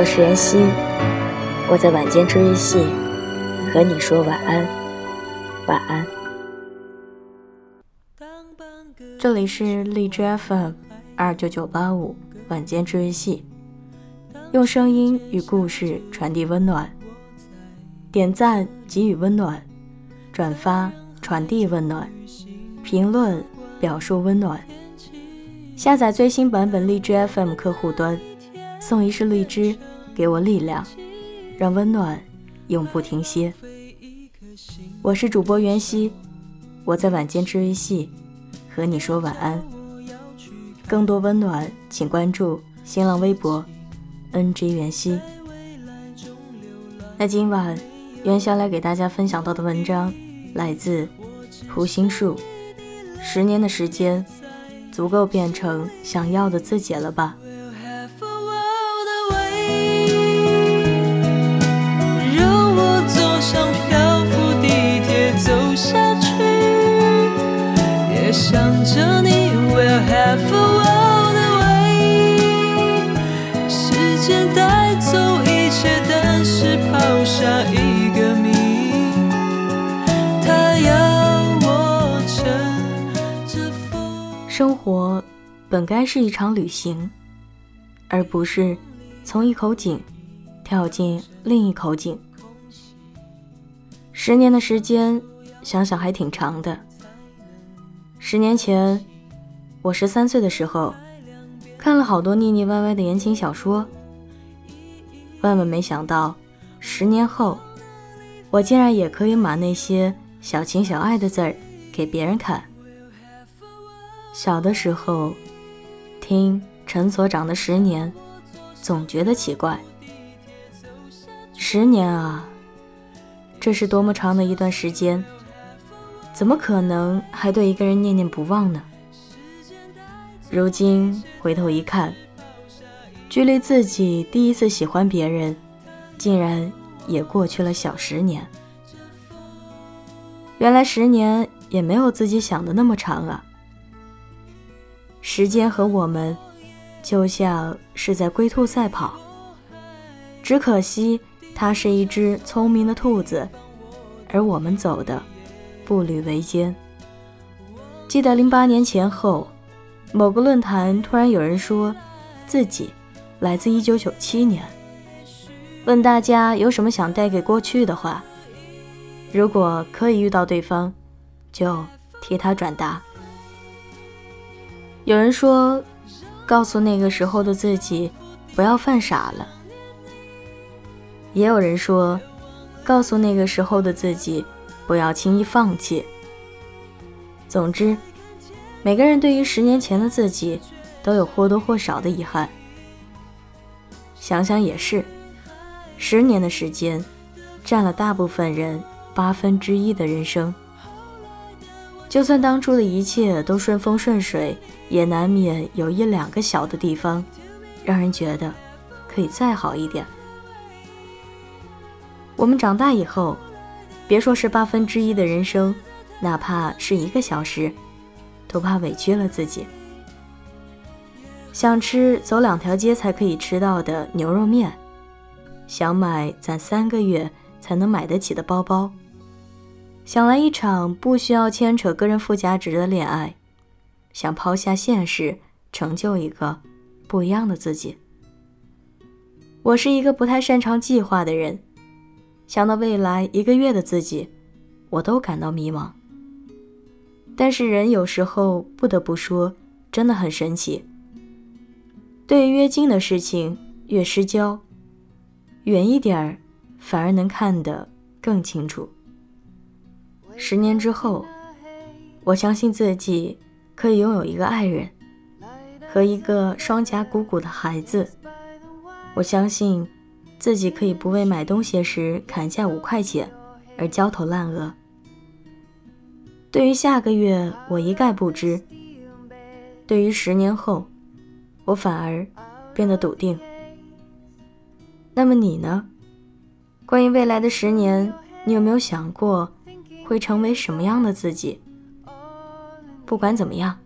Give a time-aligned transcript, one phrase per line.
[0.00, 0.56] 我是妍希，
[1.70, 2.78] 我在晚间治愈系
[3.70, 4.66] 和你说晚安，
[5.66, 6.06] 晚安。
[9.18, 10.70] 这里是荔枝 FM
[11.16, 12.16] 二九九八五
[12.48, 13.44] 晚间治愈系，
[14.52, 16.90] 用声音与故事传递温暖，
[18.10, 19.62] 点赞给予温暖，
[20.32, 22.10] 转发传递温暖，
[22.82, 23.44] 评论
[23.78, 24.58] 表述温暖。
[25.76, 28.18] 下载最新版本荔枝 FM 客户端，
[28.80, 29.76] 送一世荔枝，
[30.14, 30.86] 给我力量，
[31.58, 32.20] 让温暖
[32.68, 33.52] 永不停歇。
[35.02, 36.12] 我是主播袁熙，
[36.84, 38.10] 我在晚间治愈系
[38.74, 39.62] 和你说晚安。
[40.86, 43.64] 更多温暖，请关注新浪微博
[44.32, 45.18] NG 袁熙。
[47.16, 47.78] 那今晚
[48.24, 50.12] 袁晓来给大家分享到的文章
[50.54, 51.08] 来自
[51.74, 52.36] 胡心树。
[53.22, 54.24] 十年的时间，
[54.90, 57.36] 足够变成想要的自己了吧？
[85.70, 87.08] 本该是一场旅行，
[88.08, 88.76] 而不是
[89.22, 90.02] 从一口井
[90.64, 92.18] 跳进另一口井。
[94.12, 95.22] 十年的时间，
[95.62, 96.76] 想想还挺长的。
[98.18, 99.02] 十年前，
[99.80, 100.92] 我十三岁的时候，
[101.78, 103.86] 看了好多腻腻歪歪的言情小说。
[105.42, 106.34] 万万没想到，
[106.80, 107.56] 十年后，
[108.50, 111.54] 我竟然也可以码那些小情小爱的字儿
[111.92, 112.60] 给别人看。
[114.34, 115.32] 小的时候，
[116.30, 118.06] 听陈所长的《十年》，
[118.80, 119.76] 总觉得奇怪。
[121.56, 122.48] 十年啊，
[123.58, 125.24] 这是多么长的一段时间，
[126.32, 128.80] 怎么可能还对一个人念念不忘呢？
[130.48, 132.14] 如今回头一看，
[133.28, 135.56] 距离自己第一次喜欢别人，
[136.16, 136.70] 竟然
[137.08, 138.46] 也过去了小十年。
[140.58, 143.44] 原来十年也没有自己想的那么长啊。
[145.20, 146.36] 时间和我们
[147.02, 149.14] 就像是在龟兔赛跑，
[150.42, 151.20] 只可惜
[151.54, 153.48] 它是一只聪明的兔子，
[154.30, 155.22] 而我们走的
[155.84, 156.74] 步履维艰。
[158.08, 159.46] 记得零八年前后，
[160.12, 161.94] 某个论坛突然有人说
[162.46, 162.90] 自己
[163.40, 164.64] 来自一九九七年，
[165.84, 168.24] 问大家有什么想带给过去的话，
[169.32, 170.92] 如果可以遇到对方，
[171.52, 171.84] 就
[172.20, 173.00] 替他转达。
[175.04, 175.82] 有人说，
[176.46, 178.10] 告诉那个时候的自己
[178.54, 179.46] 不要犯傻了。
[181.32, 182.20] 也有人说，
[182.84, 184.44] 告诉那个时候的自己
[184.86, 186.04] 不要轻易放弃。
[187.48, 187.96] 总之，
[188.82, 190.60] 每个人对于十年前的自己
[191.02, 192.48] 都有或多或少的遗憾。
[194.14, 195.04] 想想也是，
[195.96, 197.04] 十年的时间，
[197.64, 198.82] 占了大部分人
[199.14, 200.54] 八分之一的人生。
[202.10, 204.58] 就算当初的一切都顺风顺水，
[204.88, 207.24] 也难免有一两个小的地方，
[207.84, 208.52] 让人觉得
[209.06, 210.04] 可以再好一点。
[212.34, 213.36] 我们长大以后，
[214.08, 215.72] 别说是八分之一的人生，
[216.18, 217.70] 哪怕是一个小时，
[218.48, 219.64] 都怕委屈了自己。
[221.52, 224.72] 想吃走两条街才可以吃到的牛肉面，
[225.68, 227.30] 想买攒三个月
[227.60, 228.90] 才能买得起的包包。
[230.04, 233.36] 想来一场不需要牵扯个人附加值的恋爱，
[234.12, 235.38] 想抛下现实，
[235.72, 236.60] 成就一个
[237.06, 237.96] 不一样的自己。
[239.62, 241.60] 我是一个不太擅长计划的人，
[242.46, 244.28] 想到未来一个月的自己，
[244.88, 245.90] 我都感到迷茫。
[247.36, 249.54] 但是人有时候不得不说，
[249.92, 250.84] 真的很神奇。
[252.26, 253.56] 对于越近的事情
[253.86, 254.58] 越失焦，
[255.64, 256.36] 远一点儿
[256.78, 257.88] 反而能看得
[258.20, 258.88] 更清楚。
[260.42, 261.26] 十年之后，
[262.24, 263.38] 我相信自己
[263.74, 264.88] 可以拥有一个爱人，
[265.92, 268.08] 和一个双颊鼓鼓的孩子。
[269.12, 269.86] 我相信
[270.38, 273.30] 自己可以不为买东西时砍价五块钱
[273.76, 274.72] 而焦头烂额。
[276.50, 278.58] 对于下个月，我一概不知；
[279.86, 280.86] 对于十年后，
[281.66, 282.26] 我反而
[282.72, 283.38] 变得笃定。
[285.12, 285.86] 那么你呢？
[286.86, 288.10] 关于未来的十年，
[288.46, 289.52] 你有没有想过
[290.10, 291.60] 会成为什么样的自己？
[293.06, 293.78] 不管怎么样，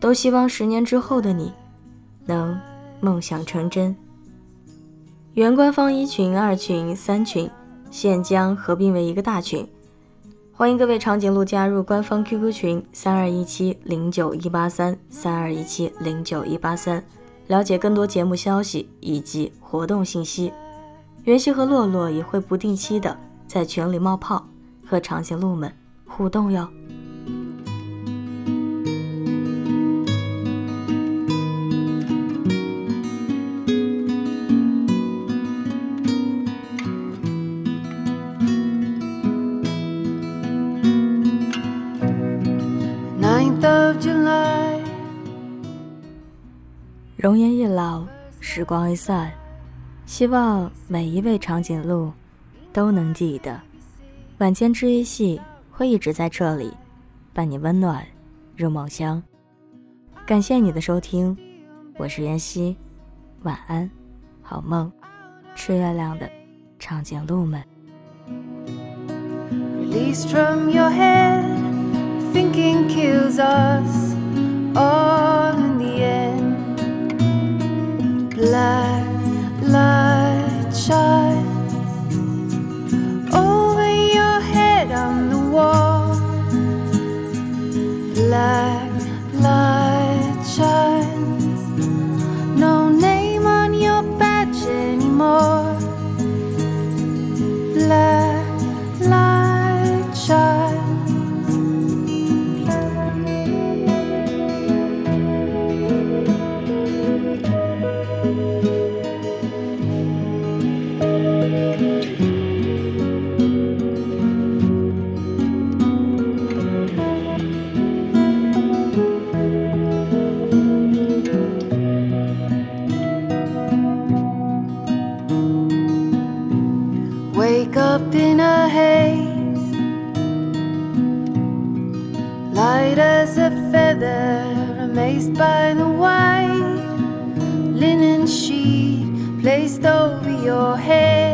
[0.00, 1.52] 都希望十年之后的你
[2.24, 2.58] 能
[3.02, 3.94] 梦想成真。
[5.34, 7.50] 原官方一群、二群、三群
[7.90, 9.68] 现将合并为一个大群，
[10.54, 17.04] 欢迎各位长颈鹿加入官方 QQ 群三二一七零九一八三三二一七零九一八三，
[17.48, 20.50] 了解更多节目消息以及活动信息。
[21.24, 23.14] 袁熙和洛洛也会不定期的
[23.46, 24.48] 在群里冒泡，
[24.86, 25.72] 和长颈鹿们
[26.06, 26.68] 互动哟。
[47.16, 48.04] 容颜一老，
[48.38, 49.32] 时光一散。
[50.04, 52.12] 希望每一位长颈鹿
[52.70, 53.58] 都能记得，
[54.44, 56.70] 晚间治愈系会一直在这里，
[57.32, 58.06] 伴你温暖
[58.54, 59.22] 入梦乡。
[60.26, 61.34] 感谢你的收听，
[61.96, 62.76] 我是妍希，
[63.44, 63.90] 晚安，
[64.42, 64.92] 好梦，
[65.54, 66.30] 吃月亮的
[66.78, 67.64] 长颈鹿们。
[78.36, 79.13] light
[127.94, 129.70] up in a haze,
[132.52, 134.42] light as a feather,
[134.80, 136.88] amazed by the white
[137.82, 139.06] linen sheet
[139.40, 141.33] placed over your head.